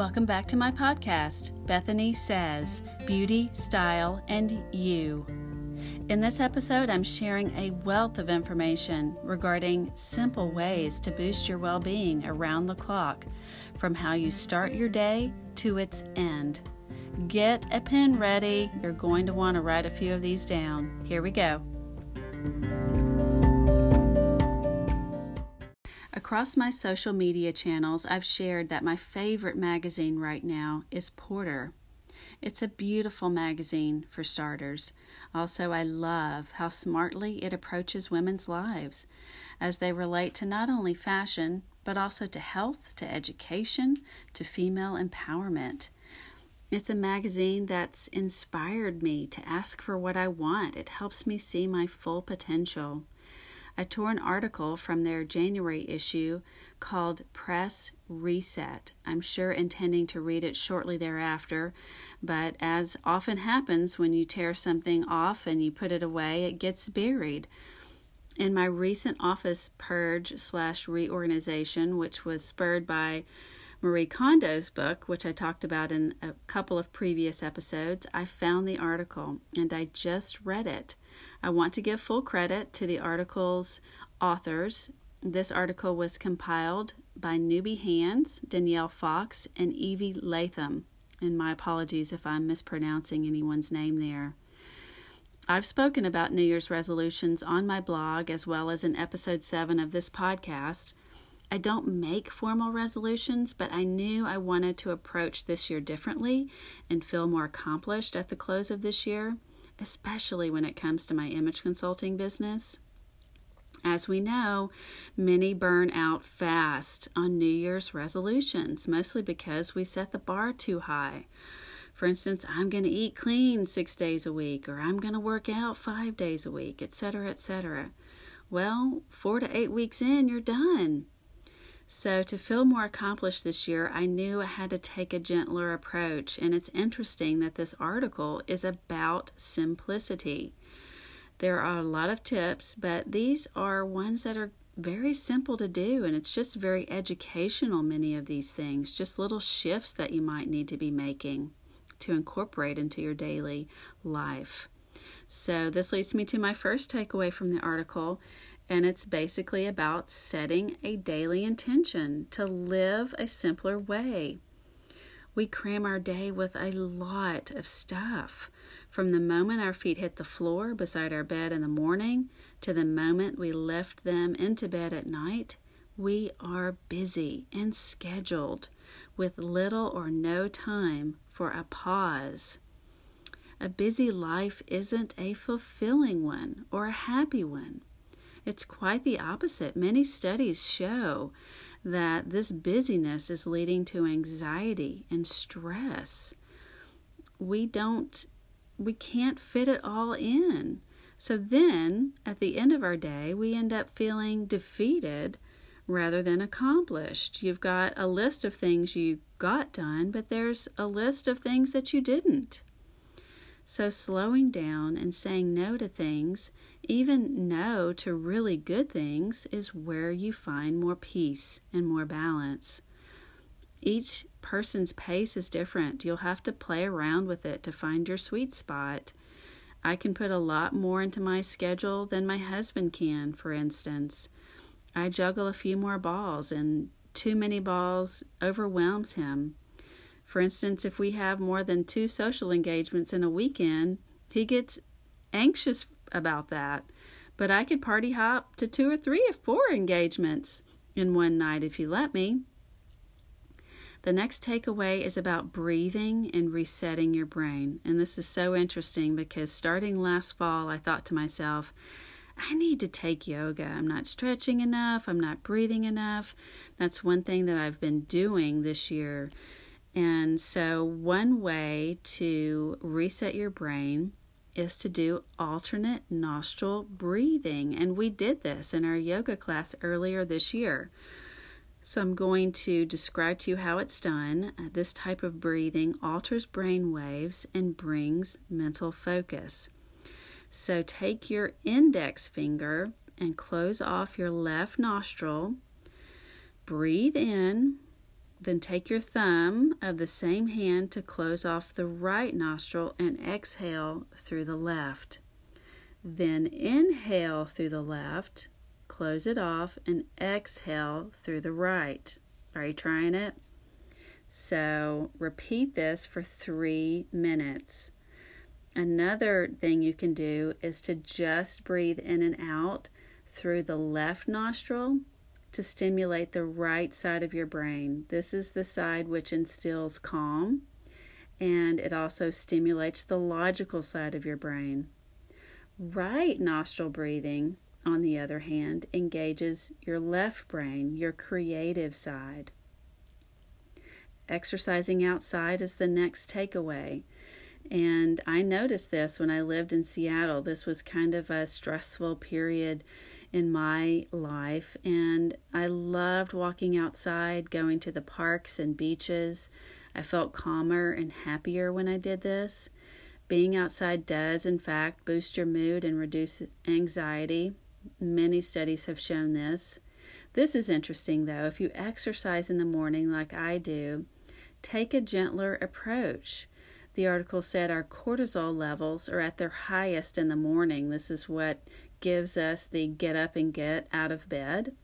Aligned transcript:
Welcome 0.00 0.24
back 0.24 0.48
to 0.48 0.56
my 0.56 0.70
podcast, 0.70 1.52
Bethany 1.66 2.14
Says 2.14 2.80
Beauty, 3.04 3.50
Style, 3.52 4.24
and 4.28 4.64
You. 4.72 5.26
In 6.08 6.22
this 6.22 6.40
episode, 6.40 6.88
I'm 6.88 7.02
sharing 7.02 7.54
a 7.54 7.72
wealth 7.84 8.16
of 8.18 8.30
information 8.30 9.14
regarding 9.22 9.92
simple 9.94 10.50
ways 10.52 11.00
to 11.00 11.10
boost 11.10 11.50
your 11.50 11.58
well 11.58 11.78
being 11.78 12.24
around 12.24 12.64
the 12.64 12.74
clock, 12.76 13.26
from 13.76 13.94
how 13.94 14.14
you 14.14 14.30
start 14.30 14.72
your 14.72 14.88
day 14.88 15.34
to 15.56 15.76
its 15.76 16.02
end. 16.16 16.60
Get 17.28 17.66
a 17.70 17.78
pen 17.78 18.18
ready. 18.18 18.70
You're 18.82 18.92
going 18.92 19.26
to 19.26 19.34
want 19.34 19.56
to 19.56 19.60
write 19.60 19.84
a 19.84 19.90
few 19.90 20.14
of 20.14 20.22
these 20.22 20.46
down. 20.46 20.98
Here 21.04 21.20
we 21.20 21.30
go. 21.30 21.60
Across 26.12 26.56
my 26.56 26.70
social 26.70 27.12
media 27.12 27.52
channels, 27.52 28.04
I've 28.04 28.24
shared 28.24 28.68
that 28.68 28.82
my 28.82 28.96
favorite 28.96 29.56
magazine 29.56 30.18
right 30.18 30.42
now 30.42 30.82
is 30.90 31.10
Porter. 31.10 31.72
It's 32.42 32.62
a 32.62 32.68
beautiful 32.68 33.30
magazine, 33.30 34.06
for 34.10 34.24
starters. 34.24 34.92
Also, 35.32 35.70
I 35.70 35.84
love 35.84 36.52
how 36.52 36.68
smartly 36.68 37.44
it 37.44 37.52
approaches 37.52 38.10
women's 38.10 38.48
lives 38.48 39.06
as 39.60 39.78
they 39.78 39.92
relate 39.92 40.34
to 40.34 40.46
not 40.46 40.68
only 40.68 40.94
fashion, 40.94 41.62
but 41.84 41.96
also 41.96 42.26
to 42.26 42.40
health, 42.40 42.94
to 42.96 43.10
education, 43.10 43.96
to 44.34 44.42
female 44.42 44.94
empowerment. 44.94 45.90
It's 46.72 46.90
a 46.90 46.94
magazine 46.94 47.66
that's 47.66 48.08
inspired 48.08 49.00
me 49.00 49.28
to 49.28 49.48
ask 49.48 49.80
for 49.80 49.96
what 49.96 50.16
I 50.16 50.26
want. 50.26 50.76
It 50.76 50.88
helps 50.88 51.24
me 51.24 51.38
see 51.38 51.68
my 51.68 51.86
full 51.86 52.20
potential. 52.20 53.04
I 53.80 53.84
tore 53.84 54.10
an 54.10 54.18
article 54.18 54.76
from 54.76 55.04
their 55.04 55.24
January 55.24 55.88
issue 55.88 56.42
called 56.80 57.22
Press 57.32 57.92
Reset. 58.10 58.92
I'm 59.06 59.22
sure 59.22 59.52
intending 59.52 60.06
to 60.08 60.20
read 60.20 60.44
it 60.44 60.54
shortly 60.54 60.98
thereafter, 60.98 61.72
but 62.22 62.56
as 62.60 62.98
often 63.04 63.38
happens 63.38 63.98
when 63.98 64.12
you 64.12 64.26
tear 64.26 64.52
something 64.52 65.04
off 65.04 65.46
and 65.46 65.64
you 65.64 65.72
put 65.72 65.92
it 65.92 66.02
away, 66.02 66.44
it 66.44 66.58
gets 66.58 66.90
buried. 66.90 67.48
In 68.36 68.52
my 68.52 68.66
recent 68.66 69.16
office 69.18 69.70
purge 69.78 70.38
slash 70.38 70.86
reorganization, 70.86 71.96
which 71.96 72.26
was 72.26 72.44
spurred 72.44 72.86
by 72.86 73.24
Marie 73.82 74.06
Kondo's 74.06 74.68
book, 74.68 75.08
which 75.08 75.24
I 75.24 75.32
talked 75.32 75.64
about 75.64 75.90
in 75.90 76.14
a 76.20 76.34
couple 76.46 76.76
of 76.76 76.92
previous 76.92 77.42
episodes, 77.42 78.06
I 78.12 78.26
found 78.26 78.68
the 78.68 78.78
article 78.78 79.38
and 79.56 79.72
I 79.72 79.88
just 79.94 80.38
read 80.44 80.66
it. 80.66 80.96
I 81.42 81.48
want 81.48 81.72
to 81.74 81.82
give 81.82 81.98
full 81.98 82.20
credit 82.20 82.74
to 82.74 82.86
the 82.86 82.98
article's 82.98 83.80
authors. 84.20 84.90
This 85.22 85.50
article 85.50 85.96
was 85.96 86.18
compiled 86.18 86.92
by 87.16 87.38
Newby 87.38 87.76
Hands, 87.76 88.38
Danielle 88.46 88.88
Fox, 88.88 89.48
and 89.56 89.72
Evie 89.72 90.12
Latham. 90.12 90.84
And 91.22 91.38
my 91.38 91.52
apologies 91.52 92.12
if 92.12 92.26
I'm 92.26 92.46
mispronouncing 92.46 93.26
anyone's 93.26 93.72
name 93.72 93.98
there. 93.98 94.34
I've 95.48 95.66
spoken 95.66 96.04
about 96.04 96.32
New 96.32 96.42
Year's 96.42 96.70
resolutions 96.70 97.42
on 97.42 97.66
my 97.66 97.80
blog 97.80 98.30
as 98.30 98.46
well 98.46 98.68
as 98.68 98.84
in 98.84 98.94
episode 98.94 99.42
7 99.42 99.80
of 99.80 99.92
this 99.92 100.10
podcast. 100.10 100.92
I 101.52 101.58
don't 101.58 101.88
make 101.88 102.30
formal 102.30 102.70
resolutions, 102.70 103.54
but 103.54 103.72
I 103.72 103.82
knew 103.82 104.24
I 104.24 104.38
wanted 104.38 104.78
to 104.78 104.92
approach 104.92 105.44
this 105.44 105.68
year 105.68 105.80
differently 105.80 106.48
and 106.88 107.04
feel 107.04 107.26
more 107.26 107.46
accomplished 107.46 108.14
at 108.14 108.28
the 108.28 108.36
close 108.36 108.70
of 108.70 108.82
this 108.82 109.04
year, 109.04 109.36
especially 109.80 110.48
when 110.48 110.64
it 110.64 110.76
comes 110.76 111.06
to 111.06 111.14
my 111.14 111.26
image 111.26 111.62
consulting 111.62 112.16
business. 112.16 112.78
As 113.82 114.06
we 114.06 114.20
know, 114.20 114.70
many 115.16 115.52
burn 115.54 115.90
out 115.90 116.24
fast 116.24 117.08
on 117.16 117.38
New 117.38 117.46
Year's 117.46 117.94
resolutions, 117.94 118.86
mostly 118.86 119.22
because 119.22 119.74
we 119.74 119.82
set 119.82 120.12
the 120.12 120.18
bar 120.18 120.52
too 120.52 120.80
high. 120.80 121.26
For 121.94 122.06
instance, 122.06 122.44
I'm 122.48 122.70
going 122.70 122.84
to 122.84 122.90
eat 122.90 123.16
clean 123.16 123.66
six 123.66 123.96
days 123.96 124.24
a 124.24 124.32
week, 124.32 124.68
or 124.68 124.80
I'm 124.80 124.98
going 125.00 125.14
to 125.14 125.20
work 125.20 125.48
out 125.48 125.76
five 125.76 126.16
days 126.16 126.46
a 126.46 126.50
week, 126.50 126.80
etc., 126.80 127.28
etc. 127.28 127.90
Well, 128.50 129.02
four 129.08 129.40
to 129.40 129.56
eight 129.56 129.72
weeks 129.72 130.00
in, 130.00 130.28
you're 130.28 130.40
done. 130.40 131.06
So, 131.92 132.22
to 132.22 132.38
feel 132.38 132.64
more 132.64 132.84
accomplished 132.84 133.42
this 133.42 133.66
year, 133.66 133.90
I 133.92 134.06
knew 134.06 134.40
I 134.40 134.44
had 134.44 134.70
to 134.70 134.78
take 134.78 135.12
a 135.12 135.18
gentler 135.18 135.72
approach. 135.72 136.38
And 136.38 136.54
it's 136.54 136.70
interesting 136.72 137.40
that 137.40 137.56
this 137.56 137.74
article 137.80 138.42
is 138.46 138.64
about 138.64 139.32
simplicity. 139.36 140.54
There 141.38 141.58
are 141.58 141.78
a 141.78 141.82
lot 141.82 142.08
of 142.08 142.22
tips, 142.22 142.76
but 142.76 143.10
these 143.10 143.48
are 143.56 143.84
ones 143.84 144.22
that 144.22 144.36
are 144.36 144.52
very 144.76 145.12
simple 145.12 145.56
to 145.56 145.66
do, 145.66 146.04
and 146.04 146.14
it's 146.14 146.32
just 146.32 146.54
very 146.54 146.88
educational, 146.88 147.82
many 147.82 148.14
of 148.14 148.26
these 148.26 148.52
things, 148.52 148.92
just 148.92 149.18
little 149.18 149.40
shifts 149.40 149.90
that 149.90 150.12
you 150.12 150.22
might 150.22 150.48
need 150.48 150.68
to 150.68 150.76
be 150.76 150.92
making 150.92 151.50
to 151.98 152.12
incorporate 152.12 152.78
into 152.78 153.02
your 153.02 153.14
daily 153.14 153.66
life. 154.04 154.68
So, 155.32 155.70
this 155.70 155.92
leads 155.92 156.12
me 156.12 156.24
to 156.24 156.40
my 156.40 156.52
first 156.52 156.90
takeaway 156.90 157.32
from 157.32 157.50
the 157.50 157.60
article, 157.60 158.20
and 158.68 158.84
it's 158.84 159.06
basically 159.06 159.64
about 159.64 160.10
setting 160.10 160.76
a 160.82 160.96
daily 160.96 161.44
intention 161.44 162.26
to 162.32 162.44
live 162.44 163.14
a 163.16 163.28
simpler 163.28 163.78
way. 163.78 164.40
We 165.36 165.46
cram 165.46 165.86
our 165.86 166.00
day 166.00 166.32
with 166.32 166.56
a 166.56 166.72
lot 166.72 167.52
of 167.52 167.68
stuff. 167.68 168.50
From 168.90 169.10
the 169.10 169.20
moment 169.20 169.60
our 169.60 169.72
feet 169.72 169.98
hit 169.98 170.16
the 170.16 170.24
floor 170.24 170.74
beside 170.74 171.12
our 171.12 171.22
bed 171.22 171.52
in 171.52 171.60
the 171.60 171.68
morning 171.68 172.28
to 172.62 172.72
the 172.72 172.84
moment 172.84 173.38
we 173.38 173.52
lift 173.52 174.02
them 174.02 174.34
into 174.34 174.68
bed 174.68 174.92
at 174.92 175.06
night, 175.06 175.56
we 175.96 176.32
are 176.40 176.76
busy 176.88 177.46
and 177.52 177.72
scheduled 177.72 178.68
with 179.16 179.38
little 179.38 179.86
or 179.86 180.10
no 180.10 180.48
time 180.48 181.18
for 181.28 181.50
a 181.50 181.62
pause. 181.62 182.58
A 183.62 183.68
busy 183.68 184.10
life 184.10 184.62
isn't 184.66 185.14
a 185.18 185.34
fulfilling 185.34 186.24
one 186.24 186.64
or 186.72 186.86
a 186.86 186.92
happy 186.92 187.44
one. 187.44 187.82
It's 188.46 188.64
quite 188.64 189.04
the 189.04 189.20
opposite. 189.20 189.76
Many 189.76 190.02
studies 190.02 190.66
show 190.66 191.30
that 191.84 192.30
this 192.30 192.52
busyness 192.52 193.28
is 193.28 193.46
leading 193.46 193.84
to 193.86 194.06
anxiety 194.06 195.04
and 195.10 195.26
stress. 195.26 196.32
We 197.38 197.66
don't, 197.66 198.24
we 198.78 198.94
can't 198.94 199.38
fit 199.38 199.68
it 199.68 199.84
all 199.84 200.14
in. 200.14 200.80
So 201.18 201.36
then, 201.36 202.14
at 202.24 202.40
the 202.40 202.56
end 202.58 202.72
of 202.72 202.82
our 202.82 202.96
day, 202.96 203.34
we 203.34 203.54
end 203.54 203.74
up 203.74 203.90
feeling 203.90 204.46
defeated 204.46 205.36
rather 205.86 206.22
than 206.22 206.40
accomplished. 206.40 207.42
You've 207.42 207.60
got 207.60 207.92
a 207.94 208.06
list 208.06 208.42
of 208.42 208.54
things 208.54 208.96
you 208.96 209.18
got 209.36 209.70
done, 209.70 210.12
but 210.12 210.30
there's 210.30 210.66
a 210.78 210.86
list 210.86 211.28
of 211.28 211.40
things 211.40 211.72
that 211.72 211.92
you 211.92 212.00
didn't. 212.00 212.62
So, 213.72 213.88
slowing 213.88 214.50
down 214.50 214.96
and 214.96 215.14
saying 215.14 215.54
no 215.54 215.76
to 215.76 215.86
things, 215.86 216.50
even 216.88 217.46
no 217.46 217.92
to 217.92 218.16
really 218.16 218.56
good 218.56 218.90
things, 218.90 219.46
is 219.52 219.72
where 219.72 220.10
you 220.10 220.32
find 220.32 220.80
more 220.80 220.96
peace 220.96 221.60
and 221.72 221.86
more 221.86 222.04
balance. 222.04 222.82
Each 223.80 224.26
person's 224.42 224.92
pace 224.94 225.36
is 225.36 225.48
different. 225.48 226.04
You'll 226.04 226.16
have 226.16 226.42
to 226.42 226.52
play 226.52 226.84
around 226.84 227.28
with 227.28 227.46
it 227.46 227.62
to 227.62 227.70
find 227.70 228.08
your 228.08 228.16
sweet 228.16 228.52
spot. 228.54 229.12
I 229.84 229.94
can 229.94 230.14
put 230.14 230.32
a 230.32 230.38
lot 230.38 230.74
more 230.74 231.00
into 231.00 231.20
my 231.20 231.40
schedule 231.40 232.06
than 232.06 232.26
my 232.26 232.38
husband 232.38 232.92
can, 232.92 233.34
for 233.34 233.52
instance. 233.52 234.28
I 234.96 235.10
juggle 235.10 235.46
a 235.46 235.52
few 235.52 235.76
more 235.76 235.96
balls, 235.96 236.50
and 236.50 236.88
too 237.14 237.36
many 237.36 237.60
balls 237.60 238.24
overwhelms 238.42 239.12
him. 239.12 239.54
For 240.30 240.40
instance, 240.40 240.84
if 240.84 241.00
we 241.00 241.10
have 241.10 241.40
more 241.40 241.64
than 241.64 241.82
two 241.82 242.06
social 242.06 242.52
engagements 242.52 243.12
in 243.12 243.24
a 243.24 243.28
weekend, 243.28 243.98
he 244.30 244.44
gets 244.44 244.78
anxious 245.32 245.86
about 246.12 246.50
that. 246.50 246.84
But 247.36 247.50
I 247.50 247.64
could 247.64 247.82
party 247.82 248.12
hop 248.12 248.54
to 248.54 248.68
two 248.68 248.88
or 248.88 248.96
three 248.96 249.26
or 249.28 249.32
four 249.32 249.62
engagements 249.72 250.62
in 250.94 251.14
one 251.14 251.36
night 251.36 251.64
if 251.64 251.80
you 251.80 251.88
let 251.88 252.14
me. 252.14 252.42
The 254.02 254.12
next 254.12 254.44
takeaway 254.44 255.04
is 255.04 255.16
about 255.16 255.52
breathing 255.52 256.30
and 256.32 256.52
resetting 256.52 257.12
your 257.12 257.26
brain. 257.26 257.80
And 257.84 257.98
this 257.98 258.16
is 258.16 258.28
so 258.28 258.54
interesting 258.54 259.16
because 259.16 259.50
starting 259.50 259.98
last 259.98 260.38
fall, 260.38 260.68
I 260.68 260.78
thought 260.78 261.04
to 261.06 261.14
myself, 261.14 261.74
I 262.38 262.54
need 262.54 262.78
to 262.78 262.88
take 262.88 263.26
yoga. 263.26 263.64
I'm 263.64 263.88
not 263.88 264.06
stretching 264.06 264.60
enough. 264.60 265.08
I'm 265.08 265.18
not 265.18 265.42
breathing 265.42 265.82
enough. 265.82 266.36
That's 266.78 267.02
one 267.02 267.24
thing 267.24 267.46
that 267.46 267.58
I've 267.58 267.80
been 267.80 268.02
doing 268.02 268.62
this 268.62 268.92
year 268.92 269.32
and 269.94 270.40
so, 270.40 270.84
one 270.84 271.40
way 271.40 271.98
to 272.04 272.78
reset 272.80 273.34
your 273.34 273.50
brain 273.50 274.12
is 274.54 274.76
to 274.78 274.88
do 274.88 275.24
alternate 275.38 276.02
nostril 276.08 276.84
breathing. 276.84 277.74
And 277.74 277.96
we 277.96 278.08
did 278.08 278.42
this 278.42 278.72
in 278.72 278.84
our 278.84 278.96
yoga 278.96 279.36
class 279.36 279.74
earlier 279.82 280.24
this 280.24 280.54
year. 280.54 280.90
So, 281.82 282.00
I'm 282.00 282.14
going 282.14 282.52
to 282.52 282.84
describe 282.84 283.40
to 283.40 283.50
you 283.50 283.56
how 283.56 283.78
it's 283.78 284.00
done. 284.00 284.52
Uh, 284.58 284.68
this 284.72 284.92
type 284.92 285.24
of 285.24 285.40
breathing 285.40 285.96
alters 286.00 286.46
brain 286.46 286.92
waves 286.92 287.46
and 287.52 287.76
brings 287.76 288.38
mental 288.48 288.92
focus. 288.92 289.70
So, 290.52 290.82
take 290.82 291.30
your 291.30 291.52
index 291.64 292.28
finger 292.28 292.92
and 293.18 293.36
close 293.36 293.80
off 293.80 294.18
your 294.18 294.30
left 294.30 294.78
nostril. 294.78 295.56
Breathe 296.64 297.16
in 297.16 297.78
Then 298.40 298.58
take 298.58 298.88
your 298.88 299.00
thumb 299.00 299.74
of 299.82 299.98
the 299.98 300.06
same 300.06 300.48
hand 300.48 300.90
to 300.92 301.02
close 301.02 301.44
off 301.44 301.74
the 301.74 301.86
right 301.86 302.34
nostril 302.34 302.94
and 302.98 303.18
exhale 303.20 304.06
through 304.16 304.46
the 304.46 304.56
left. 304.56 305.18
Then 306.02 306.46
inhale 306.46 307.44
through 307.44 307.68
the 307.68 307.82
left, 307.82 308.48
close 308.88 309.26
it 309.26 309.36
off, 309.36 309.76
and 309.86 310.04
exhale 310.18 311.10
through 311.12 311.42
the 311.42 311.52
right. 311.52 312.16
Are 312.54 312.64
you 312.64 312.72
trying 312.72 313.14
it? 313.14 313.34
So 314.30 315.10
repeat 315.18 315.74
this 315.74 316.06
for 316.06 316.22
three 316.22 317.06
minutes. 317.12 317.90
Another 318.74 319.50
thing 319.60 319.82
you 319.82 319.92
can 319.92 320.14
do 320.14 320.54
is 320.62 320.80
to 320.82 320.94
just 320.94 321.64
breathe 321.64 321.98
in 321.98 322.22
and 322.22 322.36
out 322.40 322.88
through 323.26 323.64
the 323.64 323.76
left 323.76 324.28
nostril 324.28 325.00
to 325.52 325.62
stimulate 325.62 326.32
the 326.32 326.44
right 326.44 326.94
side 326.94 327.22
of 327.22 327.34
your 327.34 327.46
brain. 327.46 328.04
This 328.08 328.32
is 328.32 328.52
the 328.52 328.64
side 328.64 329.08
which 329.08 329.32
instills 329.32 329.98
calm 329.98 330.62
and 331.40 331.80
it 331.80 331.92
also 331.92 332.30
stimulates 332.30 333.02
the 333.02 333.18
logical 333.18 333.82
side 333.82 334.14
of 334.14 334.26
your 334.26 334.36
brain. 334.36 334.88
Right 335.78 336.38
nostril 336.38 336.90
breathing, 336.90 337.56
on 337.86 338.02
the 338.02 338.18
other 338.18 338.40
hand, 338.40 338.84
engages 338.92 339.72
your 339.80 339.98
left 339.98 340.48
brain, 340.48 340.94
your 340.96 341.12
creative 341.12 341.94
side. 341.94 342.50
Exercising 344.28 345.02
outside 345.02 345.62
is 345.62 345.74
the 345.74 345.88
next 345.88 346.30
takeaway. 346.30 347.02
And 347.70 348.20
I 348.26 348.42
noticed 348.42 348.90
this 348.90 349.18
when 349.18 349.30
I 349.30 349.40
lived 349.40 349.72
in 349.72 349.84
Seattle. 349.84 350.42
This 350.42 350.66
was 350.66 350.82
kind 350.82 351.14
of 351.14 351.30
a 351.30 351.46
stressful 351.46 352.16
period 352.16 352.84
in 353.32 353.52
my 353.52 354.06
life, 354.10 354.76
and 354.84 355.36
I 355.54 355.66
loved 355.66 356.32
walking 356.32 356.76
outside, 356.76 357.50
going 357.50 357.80
to 357.80 357.92
the 357.92 358.00
parks 358.00 358.58
and 358.58 358.76
beaches. 358.76 359.50
I 359.94 360.02
felt 360.02 360.32
calmer 360.32 360.92
and 360.92 361.12
happier 361.12 361.72
when 361.72 361.88
I 361.88 361.96
did 361.96 362.22
this. 362.22 362.68
Being 363.28 363.54
outside 363.54 364.06
does, 364.06 364.44
in 364.44 364.58
fact, 364.58 365.04
boost 365.04 365.36
your 365.36 365.46
mood 365.46 365.84
and 365.84 365.98
reduce 365.98 366.42
anxiety. 366.66 367.52
Many 368.00 368.40
studies 368.40 368.86
have 368.86 368.98
shown 368.98 369.32
this. 369.32 369.78
This 370.32 370.54
is 370.54 370.68
interesting 370.68 371.26
though. 371.26 371.46
If 371.46 371.60
you 371.60 371.70
exercise 371.74 372.50
in 372.50 372.58
the 372.58 372.64
morning 372.64 373.10
like 373.10 373.32
I 373.32 373.58
do, 373.58 374.06
take 374.62 374.92
a 374.94 375.00
gentler 375.00 375.58
approach. 375.60 376.48
The 377.00 377.06
article 377.06 377.40
said 377.40 377.70
our 377.70 377.82
cortisol 377.82 378.54
levels 378.54 379.08
are 379.08 379.20
at 379.20 379.38
their 379.38 379.48
highest 379.48 380.18
in 380.18 380.28
the 380.28 380.36
morning. 380.36 380.90
This 380.90 381.10
is 381.10 381.30
what 381.30 381.66
gives 382.00 382.36
us 382.36 382.66
the 382.66 382.88
get 382.88 383.16
up 383.16 383.36
and 383.36 383.54
get 383.54 383.88
out 383.90 384.12
of 384.12 384.28
bed. 384.28 384.74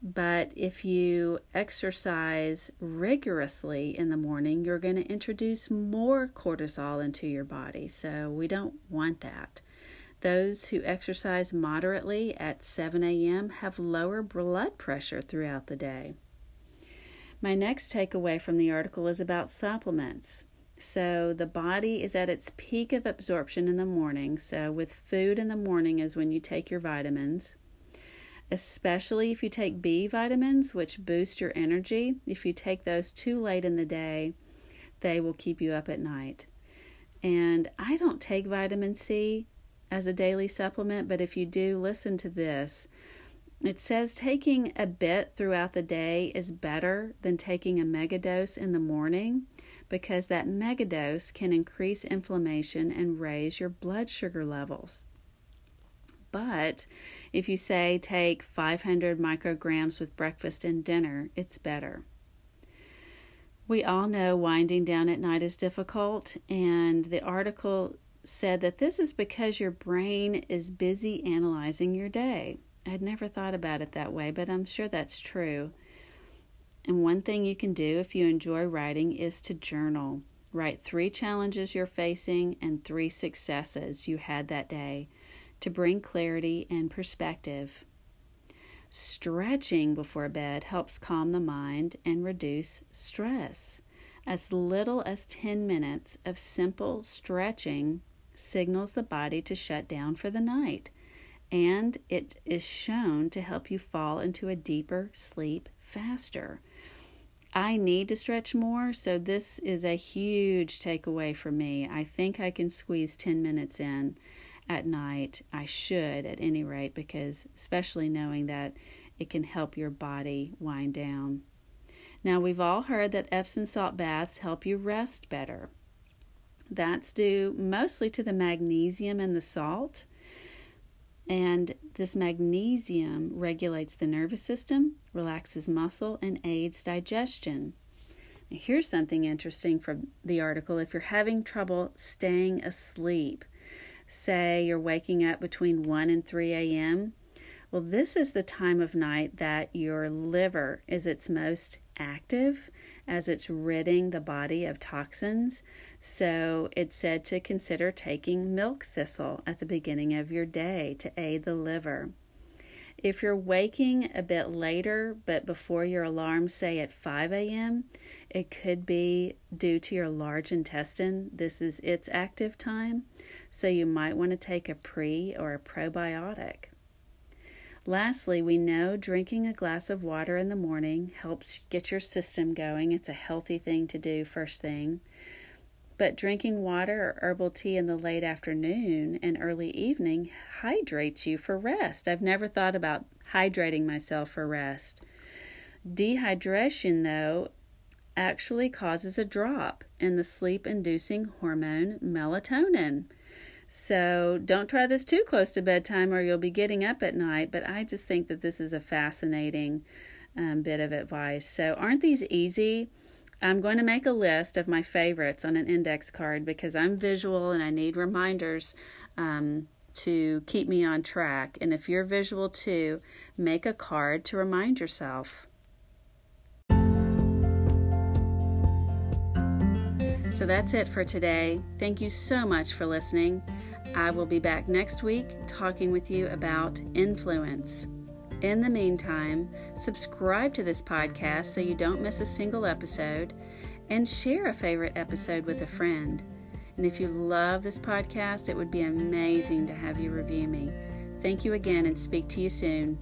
But 0.00 0.52
if 0.54 0.84
you 0.84 1.40
exercise 1.52 2.70
rigorously 2.78 3.98
in 3.98 4.10
the 4.10 4.16
morning, 4.16 4.64
you're 4.64 4.78
going 4.78 4.94
to 4.94 5.12
introduce 5.12 5.72
more 5.72 6.28
cortisol 6.28 7.04
into 7.04 7.26
your 7.26 7.42
body. 7.42 7.88
So 7.88 8.30
we 8.30 8.46
don't 8.46 8.74
want 8.88 9.20
that. 9.22 9.60
Those 10.20 10.66
who 10.66 10.84
exercise 10.84 11.52
moderately 11.52 12.36
at 12.36 12.62
7 12.62 13.02
a.m. 13.02 13.48
have 13.48 13.80
lower 13.80 14.22
blood 14.22 14.78
pressure 14.78 15.20
throughout 15.20 15.66
the 15.66 15.74
day. 15.74 16.14
My 17.42 17.56
next 17.56 17.92
takeaway 17.92 18.40
from 18.40 18.56
the 18.56 18.70
article 18.70 19.08
is 19.08 19.18
about 19.18 19.50
supplements. 19.50 20.44
So, 20.80 21.32
the 21.32 21.46
body 21.46 22.04
is 22.04 22.14
at 22.14 22.30
its 22.30 22.52
peak 22.56 22.92
of 22.92 23.04
absorption 23.04 23.66
in 23.66 23.76
the 23.76 23.84
morning. 23.84 24.38
So, 24.38 24.70
with 24.70 24.92
food 24.92 25.38
in 25.38 25.48
the 25.48 25.56
morning 25.56 25.98
is 25.98 26.14
when 26.14 26.30
you 26.30 26.38
take 26.38 26.70
your 26.70 26.78
vitamins, 26.78 27.56
especially 28.50 29.32
if 29.32 29.42
you 29.42 29.50
take 29.50 29.82
B 29.82 30.06
vitamins, 30.06 30.74
which 30.74 31.04
boost 31.04 31.40
your 31.40 31.52
energy. 31.56 32.14
If 32.26 32.46
you 32.46 32.52
take 32.52 32.84
those 32.84 33.12
too 33.12 33.40
late 33.40 33.64
in 33.64 33.74
the 33.74 33.84
day, 33.84 34.34
they 35.00 35.20
will 35.20 35.34
keep 35.34 35.60
you 35.60 35.72
up 35.72 35.88
at 35.88 36.00
night. 36.00 36.46
And 37.22 37.68
I 37.78 37.96
don't 37.96 38.20
take 38.20 38.46
vitamin 38.46 38.94
C 38.94 39.48
as 39.90 40.06
a 40.06 40.12
daily 40.12 40.46
supplement, 40.46 41.08
but 41.08 41.20
if 41.20 41.36
you 41.36 41.44
do, 41.44 41.80
listen 41.80 42.16
to 42.18 42.30
this. 42.30 42.88
It 43.60 43.80
says 43.80 44.14
taking 44.14 44.72
a 44.76 44.86
bit 44.86 45.32
throughout 45.32 45.72
the 45.72 45.82
day 45.82 46.30
is 46.34 46.52
better 46.52 47.14
than 47.22 47.36
taking 47.36 47.80
a 47.80 47.84
megadose 47.84 48.56
in 48.56 48.70
the 48.70 48.78
morning 48.78 49.46
because 49.88 50.26
that 50.26 50.46
megadose 50.46 51.32
can 51.32 51.52
increase 51.52 52.04
inflammation 52.04 52.90
and 52.90 53.20
raise 53.20 53.60
your 53.60 53.68
blood 53.68 54.10
sugar 54.10 54.44
levels. 54.44 55.04
But 56.30 56.86
if 57.32 57.48
you 57.48 57.56
say 57.56 57.98
take 57.98 58.42
500 58.42 59.18
micrograms 59.18 59.98
with 59.98 60.16
breakfast 60.16 60.64
and 60.64 60.84
dinner, 60.84 61.30
it's 61.34 61.58
better. 61.58 62.02
We 63.66 63.84
all 63.84 64.08
know 64.08 64.36
winding 64.36 64.84
down 64.84 65.08
at 65.08 65.20
night 65.20 65.42
is 65.42 65.56
difficult, 65.56 66.36
and 66.48 67.04
the 67.04 67.22
article 67.22 67.96
said 68.24 68.60
that 68.60 68.78
this 68.78 68.98
is 68.98 69.12
because 69.12 69.60
your 69.60 69.70
brain 69.70 70.36
is 70.48 70.70
busy 70.70 71.24
analyzing 71.24 71.94
your 71.94 72.08
day. 72.08 72.58
I'd 72.86 73.02
never 73.02 73.28
thought 73.28 73.54
about 73.54 73.82
it 73.82 73.92
that 73.92 74.12
way, 74.12 74.30
but 74.30 74.48
I'm 74.48 74.64
sure 74.64 74.88
that's 74.88 75.20
true. 75.20 75.72
And 76.88 77.02
one 77.02 77.20
thing 77.20 77.44
you 77.44 77.54
can 77.54 77.74
do 77.74 77.98
if 77.98 78.14
you 78.14 78.26
enjoy 78.26 78.64
writing 78.64 79.12
is 79.12 79.42
to 79.42 79.54
journal. 79.54 80.22
Write 80.54 80.80
three 80.80 81.10
challenges 81.10 81.74
you're 81.74 81.84
facing 81.84 82.56
and 82.62 82.82
three 82.82 83.10
successes 83.10 84.08
you 84.08 84.16
had 84.16 84.48
that 84.48 84.70
day 84.70 85.10
to 85.60 85.68
bring 85.68 86.00
clarity 86.00 86.66
and 86.70 86.90
perspective. 86.90 87.84
Stretching 88.88 89.94
before 89.94 90.30
bed 90.30 90.64
helps 90.64 90.98
calm 90.98 91.30
the 91.30 91.40
mind 91.40 91.96
and 92.06 92.24
reduce 92.24 92.82
stress. 92.90 93.82
As 94.26 94.50
little 94.50 95.02
as 95.02 95.26
10 95.26 95.66
minutes 95.66 96.16
of 96.24 96.38
simple 96.38 97.04
stretching 97.04 98.00
signals 98.34 98.94
the 98.94 99.02
body 99.02 99.42
to 99.42 99.54
shut 99.54 99.88
down 99.88 100.14
for 100.14 100.30
the 100.30 100.40
night 100.40 100.88
and 101.50 101.96
it 102.08 102.40
is 102.44 102.64
shown 102.64 103.30
to 103.30 103.40
help 103.40 103.70
you 103.70 103.78
fall 103.78 104.18
into 104.18 104.48
a 104.48 104.56
deeper 104.56 105.10
sleep 105.12 105.68
faster. 105.80 106.60
I 107.54 107.76
need 107.76 108.08
to 108.08 108.16
stretch 108.16 108.54
more, 108.54 108.92
so 108.92 109.18
this 109.18 109.58
is 109.60 109.84
a 109.84 109.96
huge 109.96 110.80
takeaway 110.80 111.34
for 111.34 111.50
me. 111.50 111.88
I 111.90 112.04
think 112.04 112.38
I 112.38 112.50
can 112.50 112.70
squeeze 112.70 113.16
10 113.16 113.42
minutes 113.42 113.80
in 113.80 114.16
at 114.68 114.86
night. 114.86 115.42
I 115.52 115.64
should, 115.64 116.26
at 116.26 116.40
any 116.40 116.62
rate, 116.62 116.94
because 116.94 117.46
especially 117.54 118.08
knowing 118.08 118.46
that 118.46 118.76
it 119.18 119.30
can 119.30 119.44
help 119.44 119.76
your 119.76 119.90
body 119.90 120.54
wind 120.60 120.94
down. 120.94 121.42
Now, 122.22 122.38
we've 122.38 122.60
all 122.60 122.82
heard 122.82 123.12
that 123.12 123.28
Epsom 123.32 123.64
salt 123.64 123.96
baths 123.96 124.38
help 124.38 124.66
you 124.66 124.76
rest 124.76 125.28
better. 125.28 125.70
That's 126.70 127.12
due 127.12 127.54
mostly 127.56 128.10
to 128.10 128.22
the 128.22 128.32
magnesium 128.32 129.20
in 129.20 129.32
the 129.32 129.40
salt. 129.40 130.04
And 131.28 131.74
this 131.94 132.16
magnesium 132.16 133.30
regulates 133.34 133.94
the 133.94 134.06
nervous 134.06 134.42
system, 134.42 134.94
relaxes 135.12 135.68
muscle, 135.68 136.18
and 136.22 136.40
aids 136.42 136.82
digestion. 136.82 137.74
Now, 138.50 138.58
here's 138.58 138.88
something 138.88 139.24
interesting 139.24 139.78
from 139.78 140.08
the 140.24 140.40
article. 140.40 140.78
If 140.78 140.94
you're 140.94 141.02
having 141.02 141.44
trouble 141.44 141.92
staying 141.94 142.64
asleep, 142.64 143.44
say 144.06 144.64
you're 144.64 144.80
waking 144.80 145.22
up 145.24 145.38
between 145.40 145.82
1 145.82 146.08
and 146.08 146.24
3 146.24 146.52
a.m., 146.54 147.12
well, 147.70 147.82
this 147.82 148.16
is 148.16 148.32
the 148.32 148.42
time 148.42 148.80
of 148.80 148.94
night 148.94 149.36
that 149.36 149.68
your 149.74 150.08
liver 150.08 150.82
is 150.88 151.04
its 151.04 151.28
most 151.28 151.80
active 151.98 152.70
as 153.06 153.28
it's 153.28 153.50
ridding 153.50 154.10
the 154.10 154.20
body 154.20 154.64
of 154.64 154.78
toxins. 154.78 155.62
So 156.00 156.68
it's 156.76 156.96
said 156.96 157.24
to 157.26 157.40
consider 157.40 157.90
taking 157.90 158.54
milk 158.54 158.84
thistle 158.84 159.42
at 159.46 159.58
the 159.58 159.66
beginning 159.66 160.14
of 160.14 160.30
your 160.30 160.46
day 160.46 160.96
to 161.00 161.12
aid 161.16 161.44
the 161.44 161.54
liver. 161.54 162.10
If 162.98 163.22
you're 163.22 163.36
waking 163.36 164.10
a 164.14 164.22
bit 164.22 164.50
later, 164.50 165.16
but 165.24 165.46
before 165.46 165.84
your 165.84 166.02
alarm, 166.02 166.48
say 166.48 166.80
at 166.80 166.90
5 166.90 167.32
a.m., 167.32 167.84
it 168.28 168.50
could 168.50 168.84
be 168.84 169.34
due 169.56 169.78
to 169.78 169.94
your 169.94 170.08
large 170.08 170.50
intestine. 170.50 171.30
This 171.32 171.62
is 171.62 171.78
its 171.80 172.08
active 172.10 172.58
time, 172.58 173.04
so 173.52 173.68
you 173.68 173.86
might 173.86 174.16
want 174.16 174.32
to 174.32 174.36
take 174.36 174.68
a 174.68 174.74
pre 174.74 175.36
or 175.38 175.54
a 175.54 175.60
probiotic. 175.60 176.72
Lastly, 177.88 178.42
we 178.42 178.58
know 178.58 178.98
drinking 178.98 179.46
a 179.46 179.54
glass 179.54 179.88
of 179.88 180.02
water 180.02 180.36
in 180.36 180.50
the 180.50 180.54
morning 180.54 181.10
helps 181.22 181.60
get 181.70 181.90
your 181.90 182.00
system 182.00 182.52
going. 182.52 182.92
It's 182.92 183.08
a 183.08 183.14
healthy 183.14 183.56
thing 183.56 183.86
to 183.86 183.96
do 183.96 184.26
first 184.26 184.60
thing. 184.60 185.00
But 185.96 186.14
drinking 186.14 186.60
water 186.60 187.00
or 187.00 187.18
herbal 187.22 187.52
tea 187.52 187.78
in 187.78 187.86
the 187.86 187.96
late 187.96 188.22
afternoon 188.22 189.18
and 189.22 189.38
early 189.40 189.70
evening 189.70 190.28
hydrates 190.60 191.26
you 191.26 191.38
for 191.38 191.56
rest. 191.58 192.08
I've 192.08 192.20
never 192.20 192.46
thought 192.46 192.76
about 192.76 193.06
hydrating 193.32 193.86
myself 193.86 194.28
for 194.32 194.46
rest. 194.46 195.00
Dehydration, 195.90 197.04
though, 197.04 197.48
actually 198.18 198.68
causes 198.68 199.18
a 199.18 199.24
drop 199.24 199.82
in 199.98 200.16
the 200.16 200.24
sleep 200.24 200.66
inducing 200.66 201.32
hormone 201.40 201.98
melatonin. 202.04 203.04
So 203.68 204.40
don't 204.42 204.68
try 204.68 204.86
this 204.86 205.04
too 205.04 205.22
close 205.26 205.52
to 205.52 205.62
bedtime 205.62 206.12
or 206.12 206.22
you'll 206.22 206.38
be 206.38 206.50
getting 206.50 206.84
up 206.84 207.02
at 207.02 207.14
night. 207.14 207.50
But 207.52 207.68
I 207.68 207.84
just 207.84 208.06
think 208.06 208.28
that 208.28 208.40
this 208.40 208.60
is 208.60 208.72
a 208.72 208.80
fascinating 208.80 209.84
um, 210.36 210.62
bit 210.62 210.80
of 210.80 210.92
advice. 210.92 211.46
So, 211.46 211.74
aren't 211.74 212.00
these 212.00 212.24
easy? 212.24 212.88
I'm 213.40 213.60
going 213.60 213.78
to 213.78 213.84
make 213.84 214.06
a 214.06 214.12
list 214.12 214.56
of 214.56 214.66
my 214.66 214.82
favorites 214.82 215.44
on 215.44 215.54
an 215.54 215.68
index 215.68 216.10
card 216.10 216.44
because 216.44 216.74
I'm 216.74 216.96
visual 216.96 217.52
and 217.52 217.62
I 217.62 217.70
need 217.70 217.96
reminders 217.96 218.74
um, 219.16 219.68
to 219.94 220.42
keep 220.46 220.66
me 220.66 220.84
on 220.84 221.02
track. 221.02 221.58
And 221.60 221.72
if 221.72 221.88
you're 221.88 222.04
visual 222.04 222.48
too, 222.48 223.00
make 223.36 223.66
a 223.66 223.72
card 223.72 224.24
to 224.26 224.36
remind 224.36 224.80
yourself. 224.80 225.46
So 230.32 230.46
that's 230.46 230.72
it 230.74 230.88
for 230.88 231.04
today. 231.04 231.60
Thank 231.78 232.00
you 232.00 232.08
so 232.08 232.46
much 232.46 232.74
for 232.74 232.86
listening. 232.86 233.42
I 233.94 234.10
will 234.10 234.26
be 234.26 234.38
back 234.38 234.68
next 234.68 235.02
week 235.02 235.26
talking 235.46 235.90
with 235.90 236.10
you 236.10 236.28
about 236.28 236.80
influence. 236.94 237.86
In 238.42 238.60
the 238.60 238.70
meantime, 238.70 239.48
subscribe 239.76 240.54
to 240.54 240.62
this 240.62 240.80
podcast 240.80 241.46
so 241.46 241.60
you 241.60 241.74
don't 241.74 242.00
miss 242.00 242.20
a 242.20 242.26
single 242.26 242.64
episode 242.64 243.34
and 243.90 244.08
share 244.08 244.46
a 244.46 244.54
favorite 244.54 244.92
episode 244.96 245.44
with 245.44 245.62
a 245.62 245.66
friend. 245.66 246.22
And 246.76 246.86
if 246.86 247.00
you 247.00 247.08
love 247.08 247.62
this 247.62 247.80
podcast, 247.80 248.48
it 248.48 248.56
would 248.56 248.70
be 248.70 248.82
amazing 248.82 249.66
to 249.66 249.74
have 249.74 249.98
you 249.98 250.10
review 250.12 250.46
me. 250.46 250.72
Thank 251.20 251.44
you 251.44 251.54
again 251.54 251.86
and 251.86 251.98
speak 251.98 252.28
to 252.28 252.40
you 252.40 252.48
soon. 252.48 252.98